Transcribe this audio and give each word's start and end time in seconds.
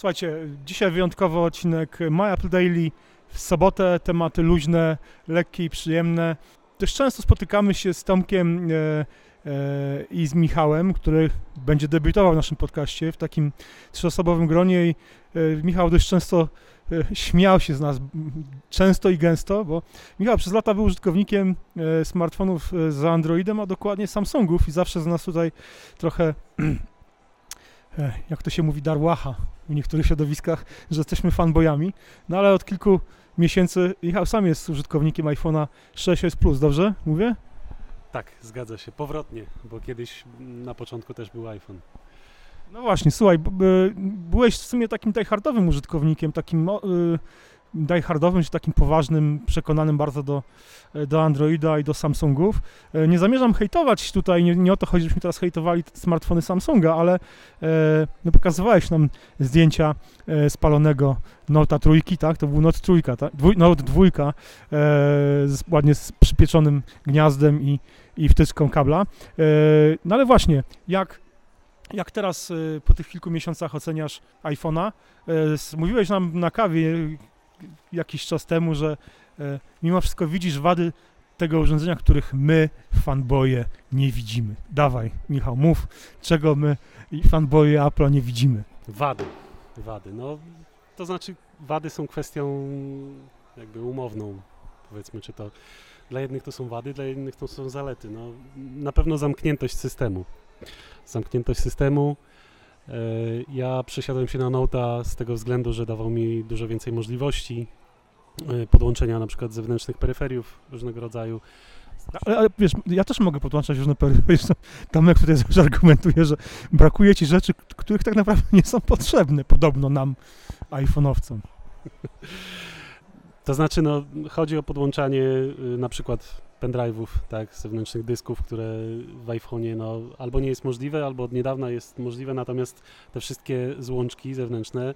Słuchajcie, 0.00 0.36
dzisiaj 0.66 0.90
wyjątkowo 0.90 1.44
odcinek 1.44 1.98
My 2.10 2.32
Apple 2.32 2.48
Daily. 2.48 2.90
W 3.28 3.38
sobotę 3.38 4.00
tematy 4.04 4.42
luźne, 4.42 4.98
lekkie 5.28 5.64
i 5.64 5.70
przyjemne. 5.70 6.36
Dość 6.78 6.96
często 6.96 7.22
spotykamy 7.22 7.74
się 7.74 7.94
z 7.94 8.04
Tomkiem 8.04 8.68
e, 8.70 8.74
e, 8.74 9.06
i 10.10 10.26
z 10.26 10.34
Michałem, 10.34 10.92
który 10.92 11.30
będzie 11.56 11.88
debiutował 11.88 12.32
w 12.32 12.36
naszym 12.36 12.56
podcaście 12.56 13.12
w 13.12 13.16
takim 13.16 13.52
trzyosobowym 13.92 14.46
gronie 14.46 14.86
i 14.86 14.94
e, 15.34 15.40
Michał 15.62 15.90
dość 15.90 16.08
często 16.08 16.48
e, 16.92 17.14
śmiał 17.14 17.60
się 17.60 17.74
z 17.74 17.80
nas, 17.80 18.00
często 18.70 19.10
i 19.10 19.18
gęsto, 19.18 19.64
bo 19.64 19.82
Michał 20.20 20.36
przez 20.36 20.52
lata 20.52 20.74
był 20.74 20.84
użytkownikiem 20.84 21.56
e, 21.76 22.04
smartfonów 22.04 22.74
e, 22.74 22.92
z 22.92 23.04
Androidem, 23.04 23.60
a 23.60 23.66
dokładnie 23.66 24.06
Samsungów 24.06 24.68
i 24.68 24.72
zawsze 24.72 25.00
z 25.00 25.06
nas 25.06 25.24
tutaj 25.24 25.52
trochę, 25.98 26.34
jak 28.30 28.42
to 28.42 28.50
się 28.50 28.62
mówi, 28.62 28.82
darłacha 28.82 29.34
w 29.68 29.74
niektórych 29.74 30.06
środowiskach, 30.06 30.64
że 30.90 31.00
jesteśmy 31.00 31.30
fanboyami. 31.30 31.92
No 32.28 32.38
ale 32.38 32.52
od 32.54 32.64
kilku 32.64 33.00
miesięcy 33.38 33.94
Michał 34.02 34.26
sam 34.26 34.46
jest 34.46 34.68
użytkownikiem 34.68 35.26
iPhone'a 35.26 35.66
6s 35.94 36.36
Plus, 36.36 36.60
dobrze 36.60 36.94
mówię? 37.06 37.34
Tak, 38.12 38.32
zgadza 38.42 38.78
się. 38.78 38.92
Powrotnie, 38.92 39.44
bo 39.64 39.80
kiedyś 39.80 40.24
na 40.40 40.74
początku 40.74 41.14
też 41.14 41.30
był 41.30 41.48
iPhone. 41.48 41.80
No 42.72 42.80
właśnie, 42.82 43.10
słuchaj, 43.10 43.38
b- 43.38 43.50
byłeś 43.96 44.54
w 44.58 44.66
sumie 44.66 44.88
takim 44.88 45.12
diehardowym 45.12 45.68
użytkownikiem, 45.68 46.32
takim 46.32 46.68
y, 46.68 46.72
diehardowym, 47.74 48.42
czy 48.42 48.50
takim 48.50 48.72
poważnym, 48.72 49.40
przekonanym 49.46 49.96
bardzo 49.96 50.22
do, 50.22 50.42
do 51.06 51.22
Androida 51.22 51.78
i 51.78 51.84
do 51.84 51.94
Samsungów. 51.94 52.60
E, 52.94 53.08
Nie 53.08 53.18
zamierzam 53.18 53.54
hejtować 53.54 54.12
tutaj, 54.12 54.44
nie, 54.44 54.56
nie 54.56 54.72
o 54.72 54.76
to 54.76 54.86
chodzi, 54.86 55.02
żebyśmy 55.02 55.20
teraz 55.20 55.38
hejtowali 55.38 55.84
smartfony 55.94 56.42
Samsunga, 56.42 56.94
ale 56.94 57.14
e, 57.14 57.18
no 58.24 58.32
pokazywałeś 58.32 58.90
nam 58.90 59.08
zdjęcia 59.40 59.94
e, 60.26 60.50
spalonego 60.50 61.16
Note'a 61.50 61.78
trójki, 61.78 62.18
tak? 62.18 62.38
To 62.38 62.46
był 62.46 62.60
Note 62.60 62.78
trójka, 62.78 63.16
tak? 63.16 63.36
Dwój, 63.36 63.56
Note 63.56 63.82
dwójka 63.82 64.24
e, 64.28 64.32
z, 65.46 65.64
ładnie 65.70 65.94
z 65.94 66.12
przypieczonym 66.12 66.82
gniazdem 67.06 67.62
i, 67.62 67.80
i 68.16 68.28
wtyczką 68.28 68.68
kabla. 68.68 69.00
E, 69.00 69.04
no 70.04 70.14
ale 70.14 70.26
właśnie, 70.26 70.62
jak 70.88 71.20
jak 71.92 72.10
teraz 72.10 72.52
po 72.84 72.94
tych 72.94 73.08
kilku 73.08 73.30
miesiącach 73.30 73.74
oceniasz 73.74 74.20
iPhone'a? 74.44 74.92
Mówiłeś 75.76 76.08
nam 76.08 76.30
na 76.34 76.50
kawie 76.50 76.94
jakiś 77.92 78.26
czas 78.26 78.46
temu, 78.46 78.74
że 78.74 78.96
y, 79.40 79.60
mimo 79.82 80.00
wszystko 80.00 80.26
widzisz 80.26 80.58
wady 80.58 80.92
tego 81.36 81.60
urządzenia, 81.60 81.96
których 81.96 82.34
my, 82.34 82.68
fanboye, 83.04 83.64
nie 83.92 84.12
widzimy. 84.12 84.54
Dawaj, 84.70 85.10
Michał, 85.28 85.56
mów, 85.56 85.86
czego 86.22 86.54
my, 86.54 86.76
i 87.12 87.22
fanboye 87.22 87.78
Apple'a, 87.80 88.10
nie 88.10 88.20
widzimy. 88.20 88.62
Wady. 88.88 89.24
Wady. 89.76 90.12
No, 90.12 90.38
to 90.96 91.06
znaczy, 91.06 91.34
wady 91.60 91.90
są 91.90 92.06
kwestią 92.06 92.68
jakby 93.56 93.82
umowną, 93.82 94.40
powiedzmy, 94.90 95.20
czy 95.20 95.32
to 95.32 95.50
dla 96.10 96.20
jednych 96.20 96.42
to 96.42 96.52
są 96.52 96.68
wady, 96.68 96.94
dla 96.94 97.06
innych 97.06 97.36
to 97.36 97.48
są 97.48 97.68
zalety. 97.68 98.10
No, 98.10 98.32
na 98.56 98.92
pewno 98.92 99.18
zamkniętość 99.18 99.76
systemu. 99.76 100.24
Zamkniętość 101.06 101.60
systemu. 101.60 102.16
E, 102.88 102.92
Ja 103.48 103.82
przesiadłem 103.82 104.28
się 104.28 104.38
na 104.38 104.46
Note'a 104.46 105.04
z 105.04 105.16
tego 105.16 105.34
względu, 105.34 105.72
że 105.72 105.86
dawał 105.86 106.10
mi 106.10 106.44
dużo 106.44 106.68
więcej 106.68 106.92
możliwości 106.92 107.66
e, 108.48 108.66
podłączenia 108.66 109.18
na 109.18 109.26
przykład 109.26 109.52
zewnętrznych 109.52 109.98
peryferiów 109.98 110.60
różnego 110.72 111.00
rodzaju. 111.00 111.40
Ale, 112.26 112.38
ale 112.38 112.48
wiesz, 112.58 112.72
ja 112.86 113.04
też 113.04 113.20
mogę 113.20 113.40
podłączać 113.40 113.78
różne 113.78 113.94
pery. 113.94 114.14
Wiesz, 114.28 114.48
no, 114.48 114.54
Tomek 114.90 115.18
tutaj 115.18 115.36
zawsze 115.36 115.60
argumentuje, 115.60 116.24
że 116.24 116.36
brakuje 116.72 117.14
ci 117.14 117.26
rzeczy, 117.26 117.52
których 117.76 118.02
tak 118.02 118.16
naprawdę 118.16 118.42
nie 118.56 118.62
są 118.62 118.80
potrzebne, 118.80 119.44
podobno 119.44 119.88
nam, 119.88 120.14
iPhone'owcom. 120.70 121.38
To 123.44 123.54
znaczy, 123.54 123.82
no, 123.82 124.02
chodzi 124.30 124.56
o 124.56 124.62
podłączanie 124.62 125.22
y, 125.22 125.78
na 125.78 125.88
przykład 125.88 126.42
pendrive'ów, 126.60 127.06
tak, 127.28 127.54
zewnętrznych 127.54 128.04
dysków, 128.04 128.42
które 128.42 128.64
w 129.14 129.26
iPhone'ie 129.26 129.76
no, 129.76 130.00
albo 130.18 130.40
nie 130.40 130.48
jest 130.48 130.64
możliwe, 130.64 131.06
albo 131.06 131.24
od 131.24 131.32
niedawna 131.32 131.70
jest 131.70 131.98
możliwe, 131.98 132.34
natomiast 132.34 132.82
te 133.12 133.20
wszystkie 133.20 133.74
złączki 133.78 134.34
zewnętrzne 134.34 134.94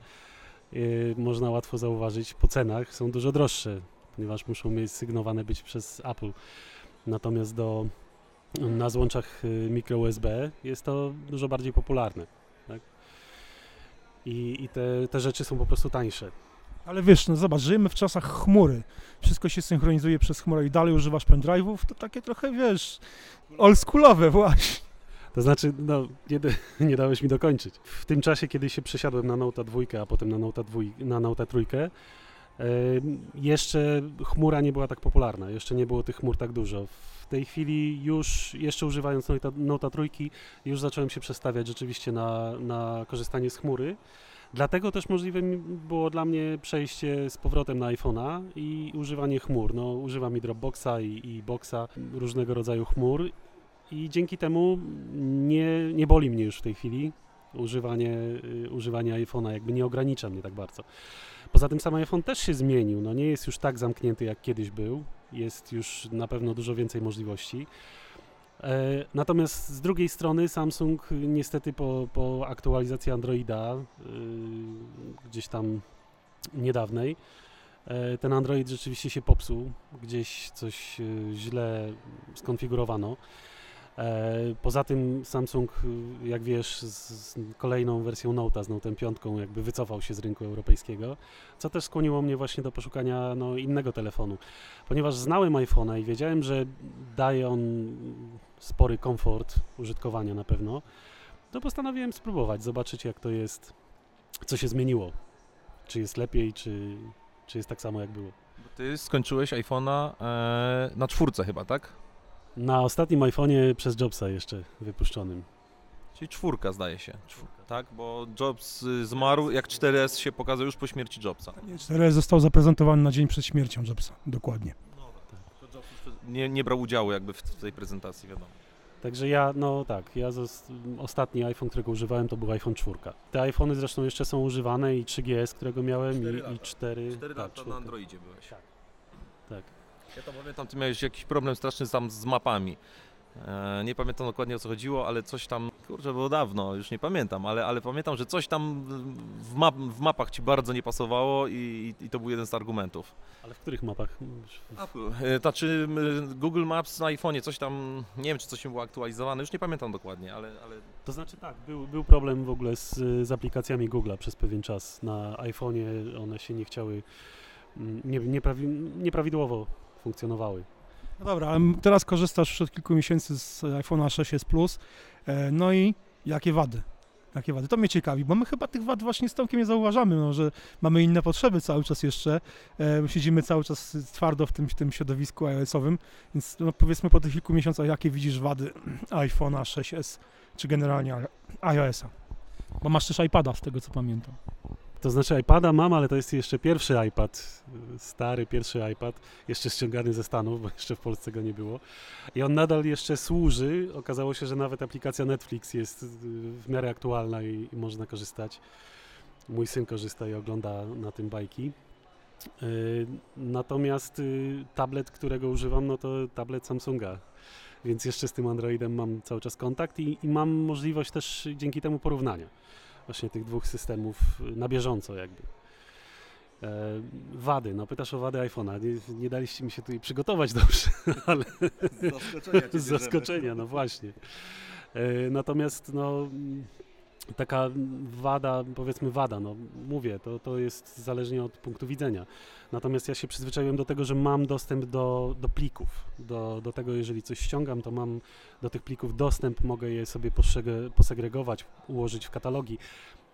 y, 0.72 1.14
można 1.18 1.50
łatwo 1.50 1.78
zauważyć 1.78 2.34
po 2.34 2.48
cenach 2.48 2.94
są 2.94 3.10
dużo 3.10 3.32
droższe, 3.32 3.80
ponieważ 4.16 4.46
muszą 4.46 4.70
mieć 4.70 4.92
sygnowane 4.92 5.44
być 5.44 5.62
przez 5.62 6.02
Apple. 6.04 6.32
Natomiast 7.06 7.54
do, 7.54 7.86
na 8.60 8.90
złączach 8.90 9.44
y, 9.44 9.68
micro 9.70 9.98
USB 9.98 10.50
jest 10.64 10.82
to 10.82 11.12
dużo 11.30 11.48
bardziej 11.48 11.72
popularne. 11.72 12.26
Tak? 12.68 12.80
I, 14.26 14.64
i 14.64 14.68
te, 14.68 15.08
te 15.10 15.20
rzeczy 15.20 15.44
są 15.44 15.58
po 15.58 15.66
prostu 15.66 15.90
tańsze. 15.90 16.30
Ale 16.86 17.02
wiesz, 17.02 17.28
no 17.28 17.36
zobacz, 17.36 17.60
żyjemy 17.60 17.88
w 17.88 17.94
czasach 17.94 18.24
chmury. 18.24 18.82
Wszystko 19.20 19.48
się 19.48 19.62
synchronizuje 19.62 20.18
przez 20.18 20.40
chmurę 20.40 20.66
i 20.66 20.70
dalej 20.70 20.94
używasz 20.94 21.26
pendrive'ów, 21.26 21.78
to 21.88 21.94
takie 21.94 22.22
trochę, 22.22 22.52
wiesz, 22.52 23.00
oldschoolowe 23.58 24.30
właśnie. 24.30 24.84
To 25.34 25.42
znaczy, 25.42 25.72
no, 25.78 26.08
nie, 26.30 26.40
nie 26.88 26.96
dałeś 26.96 27.22
mi 27.22 27.28
dokończyć. 27.28 27.74
W 27.84 28.04
tym 28.04 28.20
czasie, 28.20 28.48
kiedy 28.48 28.70
się 28.70 28.82
przesiadłem 28.82 29.26
na 29.26 29.36
Note 29.36 29.64
2, 29.64 29.80
a 30.02 30.06
potem 30.06 30.28
na 30.28 30.38
Note, 30.38 30.64
2, 30.64 30.80
na 30.98 31.20
Note 31.20 31.46
3, 31.46 31.66
e, 31.70 32.64
jeszcze 33.34 34.02
chmura 34.24 34.60
nie 34.60 34.72
była 34.72 34.88
tak 34.88 35.00
popularna, 35.00 35.50
jeszcze 35.50 35.74
nie 35.74 35.86
było 35.86 36.02
tych 36.02 36.16
chmur 36.16 36.36
tak 36.36 36.52
dużo. 36.52 36.86
W 37.20 37.26
tej 37.26 37.44
chwili 37.44 38.04
już, 38.04 38.54
jeszcze 38.54 38.86
używając 38.86 39.28
Note, 39.28 39.50
Note 39.56 39.90
3, 39.90 40.08
już 40.64 40.80
zacząłem 40.80 41.10
się 41.10 41.20
przestawiać 41.20 41.66
rzeczywiście 41.66 42.12
na, 42.12 42.52
na 42.58 43.06
korzystanie 43.08 43.50
z 43.50 43.56
chmury. 43.56 43.96
Dlatego 44.54 44.92
też 44.92 45.08
możliwe 45.08 45.40
było 45.88 46.10
dla 46.10 46.24
mnie 46.24 46.58
przejście 46.62 47.30
z 47.30 47.38
powrotem 47.38 47.78
na 47.78 47.86
iPhone'a 47.86 48.42
i 48.56 48.92
używanie 48.94 49.38
chmur. 49.38 49.74
No, 49.74 49.92
używam 49.92 50.36
i 50.36 50.40
Dropboxa 50.40 51.00
i, 51.00 51.20
i 51.24 51.42
Boxa, 51.42 51.88
różnego 52.12 52.54
rodzaju 52.54 52.84
chmur 52.84 53.30
i 53.92 54.08
dzięki 54.08 54.38
temu 54.38 54.78
nie, 55.22 55.92
nie 55.94 56.06
boli 56.06 56.30
mnie 56.30 56.44
już 56.44 56.58
w 56.58 56.62
tej 56.62 56.74
chwili 56.74 57.12
używanie, 57.54 58.16
y, 58.64 58.70
używanie 58.70 59.12
iPhone'a, 59.12 59.52
jakby 59.52 59.72
nie 59.72 59.86
ogranicza 59.86 60.30
mnie 60.30 60.42
tak 60.42 60.54
bardzo. 60.54 60.84
Poza 61.52 61.68
tym 61.68 61.80
sam 61.80 61.94
iPhone 61.94 62.22
też 62.22 62.38
się 62.38 62.54
zmienił, 62.54 63.00
no 63.00 63.12
nie 63.12 63.26
jest 63.26 63.46
już 63.46 63.58
tak 63.58 63.78
zamknięty 63.78 64.24
jak 64.24 64.40
kiedyś 64.40 64.70
był, 64.70 65.04
jest 65.32 65.72
już 65.72 66.08
na 66.12 66.28
pewno 66.28 66.54
dużo 66.54 66.74
więcej 66.74 67.02
możliwości. 67.02 67.66
E, 68.64 69.04
Natomiast 69.14 69.68
z 69.68 69.80
drugiej 69.80 70.08
strony 70.08 70.48
Samsung 70.48 71.08
niestety 71.10 71.72
po, 71.72 72.08
po 72.12 72.46
aktualizacji 72.48 73.12
Androida 73.12 73.74
y, 73.74 74.04
gdzieś 75.28 75.48
tam 75.48 75.80
niedawnej 76.54 77.16
e, 77.86 78.18
ten 78.18 78.32
Android 78.32 78.68
rzeczywiście 78.68 79.10
się 79.10 79.22
popsuł, 79.22 79.70
gdzieś 80.02 80.50
coś 80.50 81.00
źle 81.34 81.92
skonfigurowano. 82.34 83.16
E, 83.98 84.54
Poza 84.62 84.84
tym 84.84 85.24
Samsung, 85.24 85.72
jak 86.24 86.42
wiesz, 86.42 86.82
z, 86.82 87.08
z 87.08 87.38
kolejną 87.58 88.02
wersją 88.02 88.32
Note'a, 88.32 88.64
z 88.64 88.68
Note'em 88.68 88.94
5, 88.94 89.18
jakby 89.40 89.62
wycofał 89.62 90.02
się 90.02 90.14
z 90.14 90.18
rynku 90.18 90.44
europejskiego, 90.44 91.16
co 91.58 91.70
też 91.70 91.84
skłoniło 91.84 92.22
mnie 92.22 92.36
właśnie 92.36 92.62
do 92.62 92.72
poszukania 92.72 93.34
no, 93.34 93.56
innego 93.56 93.92
telefonu. 93.92 94.38
Ponieważ 94.88 95.14
znałem 95.14 95.52
iPhone'a 95.52 96.00
i 96.00 96.04
wiedziałem, 96.04 96.42
że 96.42 96.66
daje 97.16 97.48
on 97.48 97.60
spory 98.64 98.98
komfort 98.98 99.54
użytkowania 99.78 100.34
na 100.34 100.44
pewno, 100.44 100.82
to 101.50 101.60
postanowiłem 101.60 102.12
spróbować, 102.12 102.62
zobaczyć 102.62 103.04
jak 103.04 103.20
to 103.20 103.30
jest, 103.30 103.72
co 104.46 104.56
się 104.56 104.68
zmieniło. 104.68 105.12
Czy 105.86 106.00
jest 106.00 106.16
lepiej, 106.16 106.52
czy, 106.52 106.96
czy 107.46 107.58
jest 107.58 107.68
tak 107.68 107.80
samo 107.80 108.00
jak 108.00 108.10
było. 108.10 108.30
Ty 108.76 108.98
skończyłeś 108.98 109.52
iPhone'a 109.52 110.12
e, 110.20 110.90
na 110.96 111.08
czwórce 111.08 111.44
chyba, 111.44 111.64
tak? 111.64 111.92
Na 112.56 112.82
ostatnim 112.82 113.20
iPhone'ie 113.20 113.74
przez 113.74 114.00
Jobsa 114.00 114.28
jeszcze 114.28 114.64
wypuszczonym. 114.80 115.42
Czyli 116.14 116.28
czwórka 116.28 116.72
zdaje 116.72 116.98
się. 116.98 117.12
Czwórka, 117.26 117.64
tak? 117.66 117.86
Bo 117.92 118.26
Jobs 118.40 118.82
y, 118.82 119.06
zmarł, 119.06 119.50
jak 119.50 119.68
4S 119.68 120.18
się 120.18 120.32
pokazał 120.32 120.66
już 120.66 120.76
po 120.76 120.86
śmierci 120.86 121.20
Jobsa. 121.24 121.52
4S 121.76 122.10
został 122.10 122.40
zaprezentowany 122.40 123.02
na 123.02 123.10
dzień 123.10 123.26
przed 123.26 123.46
śmiercią 123.46 123.82
Jobsa, 123.82 124.14
dokładnie. 124.26 124.74
Nie, 126.28 126.48
nie 126.48 126.64
brał 126.64 126.80
udziału 126.80 127.12
jakby 127.12 127.32
w 127.32 127.42
tej 127.42 127.72
prezentacji, 127.72 128.28
wiadomo. 128.28 128.46
Także 129.04 129.28
ja, 129.28 129.52
no 129.56 129.84
tak, 129.84 130.16
ja 130.16 130.30
zos- 130.30 130.70
ostatni 130.98 131.44
iPhone, 131.44 131.68
którego 131.68 131.92
używałem, 131.92 132.28
to 132.28 132.36
był 132.36 132.50
iPhone 132.52 132.74
4. 132.74 132.98
Te 133.30 133.40
iPhony 133.42 133.74
zresztą 133.74 134.04
jeszcze 134.04 134.24
są 134.24 134.40
używane 134.40 134.96
i 134.96 135.04
3GS, 135.04 135.54
którego 135.54 135.82
miałem 135.82 136.14
Cztery 136.20 136.38
i, 136.38 136.40
lata. 136.42 136.54
i 136.54 136.58
4, 136.58 137.12
4 137.16 137.34
tak, 137.34 137.56
lata 137.58 137.70
na. 137.70 137.76
Androidzie 137.76 138.18
byłeś. 138.18 138.48
Tak. 139.48 139.62
Ja 140.16 140.22
to 140.22 140.32
pamiętam, 140.32 140.66
ty 140.66 140.76
miałeś 140.76 141.02
jakiś 141.02 141.24
problem 141.24 141.56
straszny 141.56 141.88
tam 141.88 142.10
z 142.10 142.24
mapami. 142.24 142.76
E, 143.36 143.82
Nie 143.84 143.94
pamiętam 143.94 144.26
dokładnie 144.26 144.56
o 144.56 144.58
co 144.58 144.68
chodziło, 144.68 145.06
ale 145.06 145.22
coś 145.22 145.46
tam, 145.46 145.70
kurczę, 145.86 146.12
było 146.12 146.28
dawno, 146.28 146.74
już 146.74 146.90
nie 146.90 146.98
pamiętam, 146.98 147.46
ale, 147.46 147.66
ale 147.66 147.80
pamiętam, 147.80 148.16
że 148.16 148.26
coś 148.26 148.48
tam 148.48 148.84
w, 149.38 149.54
map, 149.54 149.74
w 149.76 150.00
mapach 150.00 150.30
ci 150.30 150.42
bardzo 150.42 150.72
nie 150.72 150.82
pasowało 150.82 151.46
i, 151.48 151.94
i 152.00 152.10
to 152.10 152.20
był 152.20 152.30
jeden 152.30 152.46
z 152.46 152.54
argumentów. 152.54 153.14
Ale 153.42 153.54
w 153.54 153.58
których 153.60 153.82
mapach? 153.82 154.18
E, 155.22 155.38
Znaczy 155.38 155.86
m, 155.90 155.98
Google 156.38 156.64
Maps 156.64 157.00
na 157.00 157.06
iPhone'ie, 157.06 157.40
coś 157.40 157.58
tam, 157.58 158.04
nie 158.18 158.24
wiem 158.24 158.38
czy 158.38 158.46
coś 158.46 158.64
mi 158.64 158.70
było 158.70 158.82
aktualizowane, 158.82 159.42
już 159.42 159.52
nie 159.52 159.58
pamiętam 159.58 159.92
dokładnie, 159.92 160.34
ale, 160.34 160.48
ale 160.64 160.76
To 161.04 161.12
znaczy 161.12 161.36
tak, 161.36 161.54
był, 161.66 161.86
był 161.86 162.04
problem 162.04 162.44
w 162.44 162.50
ogóle 162.50 162.76
z, 162.76 162.94
z 163.26 163.32
aplikacjami 163.32 163.90
Google'a 163.90 164.16
przez 164.16 164.36
pewien 164.36 164.62
czas. 164.62 165.02
Na 165.02 165.32
iPhone'ie 165.36 165.84
one 166.22 166.38
się 166.38 166.54
nie 166.54 166.64
chciały, 166.64 167.02
nie, 168.04 168.18
nieprawi, 168.18 168.66
nieprawidłowo 168.98 169.66
funkcjonowały. 170.02 170.64
No 171.20 171.26
dobra, 171.26 171.56
teraz 171.82 172.04
korzystasz 172.04 172.50
już 172.50 172.62
od 172.62 172.70
kilku 172.70 172.94
miesięcy 172.94 173.38
z 173.38 173.62
iPhone'a 173.62 174.06
6s 174.06 174.44
Plus. 174.44 174.78
E, 175.26 175.50
No 175.52 175.72
i 175.72 175.94
jakie 176.26 176.52
wady? 176.52 176.82
Jakie 177.34 177.52
wady? 177.52 177.68
To 177.68 177.76
mnie 177.76 177.88
ciekawi, 177.88 178.24
bo 178.24 178.34
my 178.34 178.46
chyba 178.46 178.68
tych 178.68 178.84
wad 178.84 179.02
właśnie 179.02 179.28
z 179.28 179.34
Tomkiem 179.34 179.60
nie 179.60 179.66
zauważamy, 179.66 180.16
no, 180.16 180.32
że 180.32 180.50
mamy 180.82 181.02
inne 181.02 181.22
potrzeby 181.22 181.60
cały 181.60 181.84
czas 181.84 182.02
jeszcze. 182.02 182.40
E, 182.80 183.08
siedzimy 183.08 183.42
cały 183.42 183.64
czas 183.64 183.96
twardo 184.12 184.46
w 184.46 184.52
tym, 184.52 184.68
w 184.68 184.74
tym 184.74 184.92
środowisku 184.92 185.46
iOS-owym, 185.46 185.98
więc 186.34 186.56
no, 186.60 186.72
powiedzmy 186.72 187.10
po 187.10 187.20
tych 187.20 187.32
kilku 187.32 187.52
miesiącach, 187.52 187.86
jakie 187.86 188.10
widzisz 188.10 188.40
wady 188.40 188.70
iPhone'a 189.10 189.62
6s, 189.62 190.18
czy 190.56 190.68
generalnie 190.68 191.16
iOS-a? 191.60 192.08
Bo 192.82 192.88
masz 192.88 193.06
też 193.06 193.18
iPada, 193.26 193.54
z 193.54 193.60
tego 193.60 193.80
co 193.80 193.90
pamiętam. 193.90 194.34
To 195.04 195.10
znaczy 195.10 195.40
iPada 195.40 195.72
mam, 195.72 195.92
ale 195.92 196.08
to 196.08 196.16
jest 196.16 196.32
jeszcze 196.32 196.58
pierwszy 196.58 196.94
iPad, 197.08 197.62
stary 197.98 198.46
pierwszy 198.46 198.80
iPad, 198.92 199.20
jeszcze 199.48 199.70
ściągany 199.70 200.12
ze 200.12 200.24
Stanów, 200.24 200.62
bo 200.62 200.68
jeszcze 200.68 200.96
w 200.96 201.00
Polsce 201.00 201.32
go 201.32 201.40
nie 201.40 201.54
było. 201.54 201.80
I 202.34 202.42
on 202.42 202.54
nadal 202.54 202.84
jeszcze 202.84 203.16
służy. 203.16 203.88
Okazało 203.94 204.34
się, 204.34 204.46
że 204.46 204.56
nawet 204.56 204.82
aplikacja 204.82 205.24
Netflix 205.24 205.74
jest 205.74 206.02
y, 206.02 206.06
w 206.60 206.68
miarę 206.68 206.90
aktualna 206.90 207.42
i, 207.42 207.68
i 207.72 207.76
można 207.76 208.06
korzystać. 208.06 208.60
Mój 209.48 209.66
syn 209.66 209.86
korzysta 209.86 210.28
i 210.28 210.34
ogląda 210.34 210.86
na 210.86 211.12
tym 211.12 211.28
bajki. 211.28 211.72
Y, 212.62 213.06
Natomiast 213.36 214.18
y, 214.18 214.64
tablet, 214.74 215.10
którego 215.10 215.48
używam, 215.48 215.86
no 215.86 215.98
to 215.98 216.08
tablet 216.34 216.66
Samsunga. 216.66 217.18
Więc 217.84 218.04
jeszcze 218.04 218.28
z 218.28 218.32
tym 218.32 218.46
Androidem 218.46 218.94
mam 218.94 219.22
cały 219.22 219.40
czas 219.40 219.56
kontakt 219.56 219.98
i, 219.98 220.18
i 220.22 220.28
mam 220.28 220.50
możliwość 220.50 221.10
też 221.10 221.48
dzięki 221.56 221.80
temu 221.80 221.98
porównania 221.98 222.46
właśnie 223.06 223.30
tych 223.30 223.44
dwóch 223.44 223.66
systemów 223.66 224.16
na 224.40 224.68
bieżąco 224.68 225.14
jakby. 225.14 225.42
E, 226.62 227.00
wady, 227.32 227.74
no 227.74 227.86
pytasz 227.86 228.14
o 228.14 228.18
wady 228.18 228.38
iPhone'a. 228.38 228.80
Nie, 228.82 229.14
nie 229.22 229.30
daliście 229.30 229.64
mi 229.64 229.70
się 229.70 229.82
tutaj 229.82 230.00
przygotować 230.00 230.52
dobrze, 230.52 230.90
ale 231.26 231.44
z 232.00 232.10
zaskoczenia 232.10 232.68
z 232.72 232.84
zaskoczenia, 232.84 233.54
no 233.54 233.66
właśnie. 233.66 234.12
E, 234.94 235.30
Natomiast 235.30 235.92
no, 235.94 236.28
taka 237.36 237.70
wada, 238.04 238.64
powiedzmy 238.74 239.10
wada, 239.10 239.40
no 239.40 239.56
mówię, 239.88 240.18
to, 240.18 240.38
to 240.38 240.58
jest 240.58 240.98
zależnie 240.98 241.44
od 241.44 241.52
punktu 241.52 241.86
widzenia. 241.86 242.26
Natomiast 242.72 243.08
ja 243.08 243.14
się 243.14 243.28
przyzwyczaiłem 243.28 243.76
do 243.76 243.84
tego, 243.84 244.04
że 244.04 244.14
mam 244.14 244.46
dostęp 244.46 244.84
do, 244.84 245.34
do 245.40 245.48
plików. 245.48 245.88
Do, 246.18 246.60
do 246.64 246.72
tego, 246.72 246.92
jeżeli 246.92 247.22
coś 247.22 247.40
ściągam, 247.40 247.82
to 247.82 247.90
mam 247.90 248.20
do 248.62 248.70
tych 248.70 248.82
plików 248.82 249.16
dostęp, 249.16 249.64
mogę 249.64 249.90
je 249.90 250.06
sobie 250.06 250.30
posegregować, 250.96 251.64
ułożyć 251.88 252.26
w 252.26 252.30
katalogi. 252.30 252.78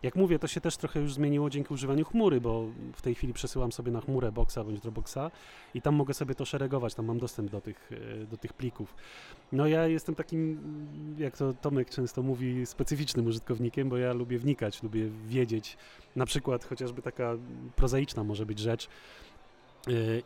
Jak 0.03 0.17
mówię, 0.17 0.39
to 0.39 0.47
się 0.47 0.61
też 0.61 0.77
trochę 0.77 1.01
już 1.01 1.15
zmieniło 1.15 1.51
dzięki 1.51 1.75
używaniu 1.75 2.05
chmury, 2.05 2.41
bo 2.41 2.67
w 2.93 3.03
tej 3.03 3.15
chwili 3.15 3.33
przesyłam 3.33 3.73
sobie 3.73 3.93
na 3.93 4.01
chmurę 4.01 4.33
Boxa 4.33 4.59
bądź 4.65 4.81
Dropboxa 4.81 5.31
i 5.75 5.83
tam 5.83 5.95
mogę 5.95 6.15
sobie 6.15 6.35
to 6.35 6.45
szeregować, 6.45 6.95
tam 6.95 7.07
mam 7.07 7.19
dostęp 7.19 7.51
do 7.51 7.61
tych, 7.61 7.91
e, 8.23 8.27
do 8.27 8.37
tych 8.37 8.53
plików. 8.53 8.95
No 9.53 9.67
ja 9.67 9.87
jestem 9.87 10.15
takim, 10.15 10.59
jak 11.19 11.37
to 11.37 11.53
Tomek 11.53 11.91
często 11.91 12.23
mówi, 12.23 12.67
specyficznym 12.67 13.27
użytkownikiem, 13.27 13.89
bo 13.89 13.97
ja 13.97 14.13
lubię 14.13 14.39
wnikać, 14.39 14.83
lubię 14.83 15.11
wiedzieć, 15.27 15.77
na 16.17 16.27
przykład 16.27 16.65
chociażby 16.65 17.03
taka 17.03 17.37
prozaiczna 17.77 18.25
może 18.25 18.47
być 18.47 18.59
rzecz, 18.59 18.89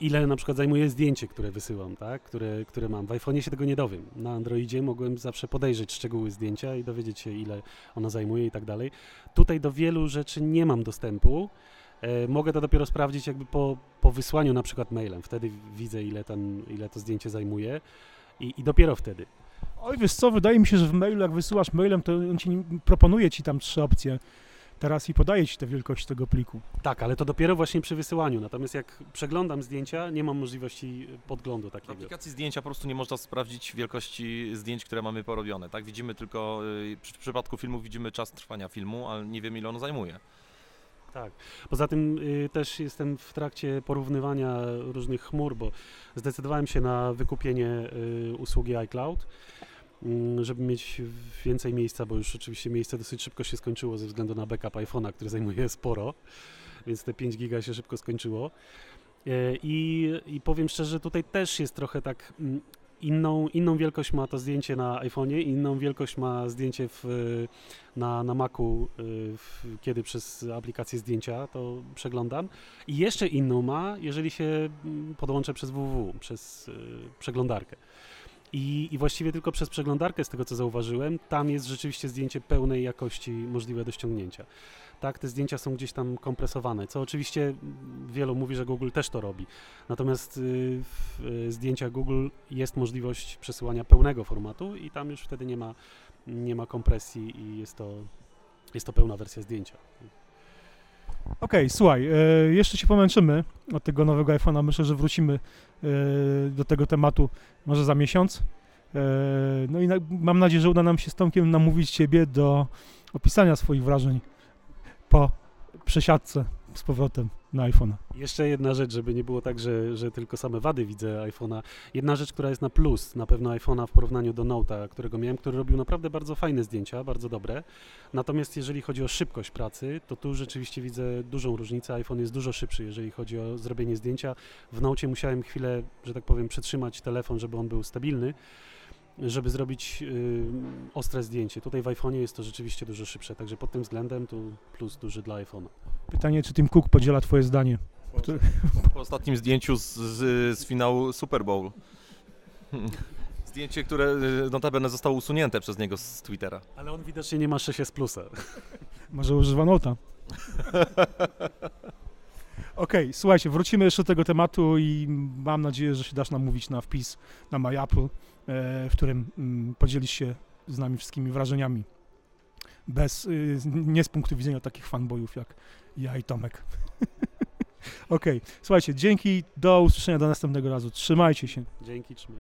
ile 0.00 0.26
na 0.26 0.36
przykład 0.36 0.56
zajmuje 0.56 0.90
zdjęcie, 0.90 1.28
które 1.28 1.50
wysyłam, 1.50 1.96
tak? 1.96 2.22
które, 2.22 2.64
które 2.64 2.88
mam. 2.88 3.06
W 3.06 3.10
iPhone'ie 3.10 3.40
się 3.40 3.50
tego 3.50 3.64
nie 3.64 3.76
dowiem. 3.76 4.06
Na 4.16 4.30
Androidzie 4.30 4.82
mogłem 4.82 5.18
zawsze 5.18 5.48
podejrzeć 5.48 5.92
szczegóły 5.92 6.30
zdjęcia 6.30 6.76
i 6.76 6.84
dowiedzieć 6.84 7.20
się, 7.20 7.30
ile 7.30 7.62
ona 7.94 8.10
zajmuje 8.10 8.46
i 8.46 8.50
tak 8.50 8.64
dalej. 8.64 8.90
Tutaj 9.34 9.60
do 9.60 9.72
wielu 9.72 10.08
rzeczy 10.08 10.42
nie 10.42 10.66
mam 10.66 10.82
dostępu. 10.82 11.48
E, 12.00 12.28
mogę 12.28 12.52
to 12.52 12.60
dopiero 12.60 12.86
sprawdzić 12.86 13.26
jakby 13.26 13.44
po, 13.46 13.76
po 14.00 14.12
wysłaniu 14.12 14.52
na 14.52 14.62
przykład 14.62 14.92
mailem. 14.92 15.22
Wtedy 15.22 15.50
widzę, 15.76 16.02
ile, 16.02 16.24
ten, 16.24 16.62
ile 16.70 16.88
to 16.88 17.00
zdjęcie 17.00 17.30
zajmuje 17.30 17.80
i, 18.40 18.54
i 18.58 18.64
dopiero 18.64 18.96
wtedy. 18.96 19.26
Oj, 19.82 19.98
wiesz 19.98 20.12
co, 20.12 20.30
wydaje 20.30 20.58
mi 20.58 20.66
się, 20.66 20.78
że 20.78 20.86
w 20.86 20.92
mailu, 20.92 21.20
jak 21.20 21.32
wysyłasz 21.32 21.72
mailem, 21.72 22.02
to 22.02 22.12
on 22.14 22.38
ci 22.38 22.50
proponuje 22.84 23.30
ci 23.30 23.42
tam 23.42 23.58
trzy 23.58 23.82
opcje 23.82 24.18
teraz 24.84 25.08
i 25.08 25.14
podaje 25.14 25.46
ci 25.46 25.56
tę 25.56 25.66
wielkość 25.66 26.06
tego 26.06 26.26
pliku. 26.26 26.60
Tak, 26.82 27.02
ale 27.02 27.16
to 27.16 27.24
dopiero 27.24 27.56
właśnie 27.56 27.80
przy 27.80 27.96
wysyłaniu. 27.96 28.40
Natomiast 28.40 28.74
jak 28.74 28.98
przeglądam 29.12 29.62
zdjęcia, 29.62 30.10
nie 30.10 30.24
mam 30.24 30.38
możliwości 30.38 31.08
podglądu 31.26 31.68
W 31.68 31.72
takiego. 31.72 31.92
aplikacji 31.92 32.30
zdjęcia 32.30 32.62
po 32.62 32.68
prostu 32.68 32.88
nie 32.88 32.94
można 32.94 33.16
sprawdzić 33.16 33.74
wielkości 33.76 34.50
zdjęć, 34.56 34.84
które 34.84 35.02
mamy 35.02 35.24
porobione, 35.24 35.68
tak? 35.70 35.84
Widzimy 35.84 36.14
tylko, 36.14 36.60
przy- 37.02 37.14
w 37.14 37.18
przypadku 37.18 37.56
filmu 37.56 37.80
widzimy 37.80 38.12
czas 38.12 38.32
trwania 38.32 38.68
filmu, 38.68 39.08
ale 39.08 39.26
nie 39.26 39.42
wiemy 39.42 39.58
ile 39.58 39.68
on 39.68 39.78
zajmuje. 39.78 40.18
Tak. 41.14 41.32
Poza 41.70 41.88
tym 41.88 42.18
y, 42.18 42.48
też 42.52 42.80
jestem 42.80 43.18
w 43.18 43.32
trakcie 43.32 43.82
porównywania 43.86 44.56
różnych 44.80 45.22
chmur, 45.22 45.56
bo 45.56 45.70
zdecydowałem 46.14 46.66
się 46.66 46.80
na 46.80 47.12
wykupienie 47.12 47.68
y, 48.32 48.34
usługi 48.38 48.76
iCloud, 48.76 49.26
żeby 50.42 50.62
mieć 50.62 51.02
więcej 51.44 51.74
miejsca, 51.74 52.06
bo 52.06 52.16
już 52.16 52.36
oczywiście 52.36 52.70
miejsce 52.70 52.98
dosyć 52.98 53.22
szybko 53.22 53.44
się 53.44 53.56
skończyło 53.56 53.98
ze 53.98 54.06
względu 54.06 54.34
na 54.34 54.46
backup 54.46 54.74
iPhone'a, 54.74 55.12
który 55.12 55.30
zajmuje 55.30 55.68
sporo, 55.68 56.14
więc 56.86 57.04
te 57.04 57.14
5 57.14 57.36
giga 57.36 57.62
się 57.62 57.74
szybko 57.74 57.96
skończyło. 57.96 58.50
Y, 59.26 59.58
I, 59.62 60.12
I 60.26 60.40
powiem 60.40 60.68
szczerze, 60.68 61.00
tutaj 61.00 61.24
też 61.24 61.60
jest 61.60 61.74
trochę 61.74 62.02
tak. 62.02 62.32
mm, 62.40 62.60
Inną, 63.00 63.48
inną 63.48 63.76
wielkość 63.76 64.12
ma 64.12 64.26
to 64.26 64.38
zdjęcie 64.38 64.76
na 64.76 65.00
iPhone'ie, 65.00 65.42
inną 65.42 65.78
wielkość 65.78 66.16
ma 66.16 66.48
zdjęcie 66.48 66.88
w, 66.88 67.04
na, 67.96 68.22
na 68.22 68.34
Macu, 68.34 68.88
y, 68.98 69.36
w, 69.36 69.66
kiedy 69.80 70.02
przez 70.02 70.46
aplikację 70.54 70.98
zdjęcia 70.98 71.46
to 71.46 71.82
przeglądam. 71.94 72.48
I 72.86 72.96
jeszcze 72.96 73.26
inną 73.26 73.62
ma, 73.62 73.96
jeżeli 74.00 74.30
się 74.30 74.68
mm, 74.84 75.14
podłączę 75.14 75.54
przez 75.54 75.70
www, 75.70 76.14
przez 76.20 76.70
przeglądarkę. 77.18 77.76
I, 78.54 78.88
I 78.92 78.98
właściwie 78.98 79.32
tylko 79.32 79.52
przez 79.52 79.68
przeglądarkę, 79.68 80.24
z 80.24 80.28
tego 80.28 80.44
co 80.44 80.56
zauważyłem, 80.56 81.18
tam 81.28 81.50
jest 81.50 81.66
rzeczywiście 81.66 82.08
zdjęcie 82.08 82.40
pełnej 82.40 82.82
jakości 82.82 83.30
możliwe 83.30 83.84
do 83.84 83.92
ściągnięcia. 83.92 84.46
Tak, 85.00 85.18
te 85.18 85.28
zdjęcia 85.28 85.58
są 85.58 85.74
gdzieś 85.74 85.92
tam 85.92 86.18
kompresowane, 86.18 86.86
co 86.86 87.00
oczywiście 87.00 87.54
wielu 88.06 88.34
mówi, 88.34 88.56
że 88.56 88.66
Google 88.66 88.90
też 88.90 89.08
to 89.08 89.20
robi. 89.20 89.46
Natomiast 89.88 90.36
y, 90.36 90.40
w 90.82 91.24
y, 91.26 91.52
zdjęciach 91.52 91.90
Google 91.90 92.28
jest 92.50 92.76
możliwość 92.76 93.36
przesyłania 93.36 93.84
pełnego 93.84 94.24
formatu 94.24 94.76
i 94.76 94.90
tam 94.90 95.10
już 95.10 95.20
wtedy 95.20 95.46
nie 95.46 95.56
ma, 95.56 95.74
nie 96.26 96.54
ma 96.54 96.66
kompresji 96.66 97.40
i 97.40 97.58
jest 97.58 97.76
to, 97.76 97.92
jest 98.74 98.86
to 98.86 98.92
pełna 98.92 99.16
wersja 99.16 99.42
zdjęcia. 99.42 99.76
Okej, 101.40 101.70
słuchaj, 101.70 102.06
e, 102.06 102.14
jeszcze 102.54 102.76
się 102.76 102.86
pomęczymy 102.86 103.44
od 103.72 103.84
tego 103.84 104.04
nowego 104.04 104.32
iPhone'a. 104.32 104.64
Myślę, 104.64 104.84
że 104.84 104.94
wrócimy 104.94 105.34
e, 105.34 105.86
do 106.50 106.64
tego 106.64 106.86
tematu 106.86 107.30
może 107.66 107.84
za 107.84 107.94
miesiąc. 107.94 108.42
E, 108.94 109.00
no 109.68 109.80
i 109.80 109.88
mam 110.10 110.38
nadzieję, 110.38 110.60
że 110.60 110.70
uda 110.70 110.82
nam 110.82 110.98
się 110.98 111.10
z 111.10 111.14
Tomkiem 111.14 111.50
namówić 111.50 111.90
Ciebie 111.90 112.26
do 112.26 112.66
opisania 113.14 113.56
swoich 113.56 113.84
wrażeń 113.84 114.20
po 115.08 115.30
przesiadce 115.84 116.44
z 116.78 116.82
powrotem 116.82 117.28
na 117.52 117.70
iPhone'a. 117.70 117.92
Jeszcze 118.14 118.48
jedna 118.48 118.74
rzecz, 118.74 118.92
żeby 118.92 119.14
nie 119.14 119.24
było 119.24 119.42
tak, 119.42 119.58
że, 119.58 119.96
że 119.96 120.10
tylko 120.10 120.36
same 120.36 120.60
wady 120.60 120.86
widzę 120.86 121.26
iPhone'a. 121.28 121.62
Jedna 121.94 122.16
rzecz, 122.16 122.32
która 122.32 122.48
jest 122.48 122.62
na 122.62 122.70
plus 122.70 123.14
na 123.14 123.26
pewno 123.26 123.50
iPhone'a 123.50 123.86
w 123.86 123.92
porównaniu 123.92 124.32
do 124.32 124.44
Note'a, 124.44 124.88
którego 124.88 125.18
miałem, 125.18 125.36
który 125.36 125.58
robił 125.58 125.76
naprawdę 125.76 126.10
bardzo 126.10 126.34
fajne 126.34 126.64
zdjęcia, 126.64 127.04
bardzo 127.04 127.28
dobre. 127.28 127.62
Natomiast 128.12 128.56
jeżeli 128.56 128.82
chodzi 128.82 129.04
o 129.04 129.08
szybkość 129.08 129.50
pracy, 129.50 130.00
to 130.06 130.16
tu 130.16 130.34
rzeczywiście 130.34 130.82
widzę 130.82 131.22
dużą 131.22 131.56
różnicę. 131.56 131.94
iPhone 131.94 132.20
jest 132.20 132.32
dużo 132.32 132.52
szybszy, 132.52 132.84
jeżeli 132.84 133.10
chodzi 133.10 133.38
o 133.38 133.58
zrobienie 133.58 133.96
zdjęcia. 133.96 134.34
W 134.72 134.82
Note'cie 134.82 135.08
musiałem 135.08 135.42
chwilę, 135.42 135.82
że 136.04 136.14
tak 136.14 136.24
powiem, 136.24 136.48
przytrzymać 136.48 137.00
telefon, 137.00 137.38
żeby 137.38 137.56
on 137.56 137.68
był 137.68 137.82
stabilny, 137.82 138.34
żeby 139.18 139.50
zrobić 139.50 140.02
y, 140.02 140.44
ostre 140.94 141.22
zdjęcie. 141.22 141.60
Tutaj 141.60 141.82
w 141.82 141.84
iPhone'ie 141.84 142.14
jest 142.14 142.36
to 142.36 142.42
rzeczywiście 142.42 142.86
dużo 142.86 143.06
szybsze, 143.06 143.34
także 143.34 143.56
pod 143.56 143.70
tym 143.72 143.82
względem 143.82 144.26
tu 144.26 144.42
plus 144.78 144.96
duży 144.96 145.22
dla 145.22 145.34
iPhone'a. 145.34 145.68
Pytanie, 146.10 146.42
czy 146.42 146.54
Tim 146.54 146.68
Cook 146.68 146.88
podziela 146.88 147.20
Twoje 147.20 147.42
zdanie? 147.42 147.78
Który- 148.16 148.38
Po 148.94 149.00
ostatnim 149.00 149.36
zdjęciu 149.36 149.76
z, 149.76 149.94
z, 149.94 150.58
z 150.58 150.66
finału 150.66 151.12
Super 151.12 151.44
Bowl. 151.44 151.70
Zdjęcie, 153.46 153.84
które 153.84 154.04
y, 154.46 154.50
notabene 154.50 154.90
zostało 154.90 155.16
usunięte 155.16 155.60
przez 155.60 155.78
niego 155.78 155.96
z 155.96 156.22
Twittera. 156.22 156.60
Ale 156.76 156.92
on 156.92 157.02
widocznie 157.02 157.38
nie 157.38 157.48
ma 157.48 157.56
6S 157.56 157.92
plusa. 157.92 158.22
Może 159.12 159.36
używa 159.36 159.64
Nota? 159.64 159.96
Okej, 162.76 163.12
słuchajcie, 163.12 163.50
wrócimy 163.50 163.84
jeszcze 163.84 164.02
do 164.02 164.06
tego 164.06 164.24
tematu 164.24 164.78
i 164.78 165.06
mam 165.44 165.62
nadzieję, 165.62 165.94
że 165.94 166.04
się 166.04 166.14
dasz 166.16 166.30
namówić 166.30 166.70
na 166.70 166.80
wpis 166.80 167.16
na 167.50 167.58
My 167.58 167.82
Apple 167.82 168.08
w 168.46 168.92
którym 168.92 169.30
mm, 169.38 169.74
podzielisz 169.74 170.10
się 170.10 170.34
z 170.66 170.78
nami 170.78 170.96
wszystkimi 170.96 171.30
wrażeniami. 171.30 171.84
Bez, 172.88 173.24
y, 173.24 173.60
nie 173.74 174.04
z 174.04 174.08
punktu 174.08 174.36
widzenia 174.36 174.60
takich 174.60 174.86
fanboyów 174.86 175.36
jak 175.36 175.54
ja 175.96 176.16
i 176.16 176.22
Tomek. 176.22 176.64
Okej, 178.08 178.40
słuchajcie, 178.62 178.94
dzięki, 178.94 179.44
do 179.56 179.82
usłyszenia 179.82 180.18
do 180.18 180.28
następnego 180.28 180.70
razu. 180.70 180.90
Trzymajcie 180.90 181.48
się. 181.48 181.64
Dzięki, 181.82 182.14
trzymaj. 182.14 182.38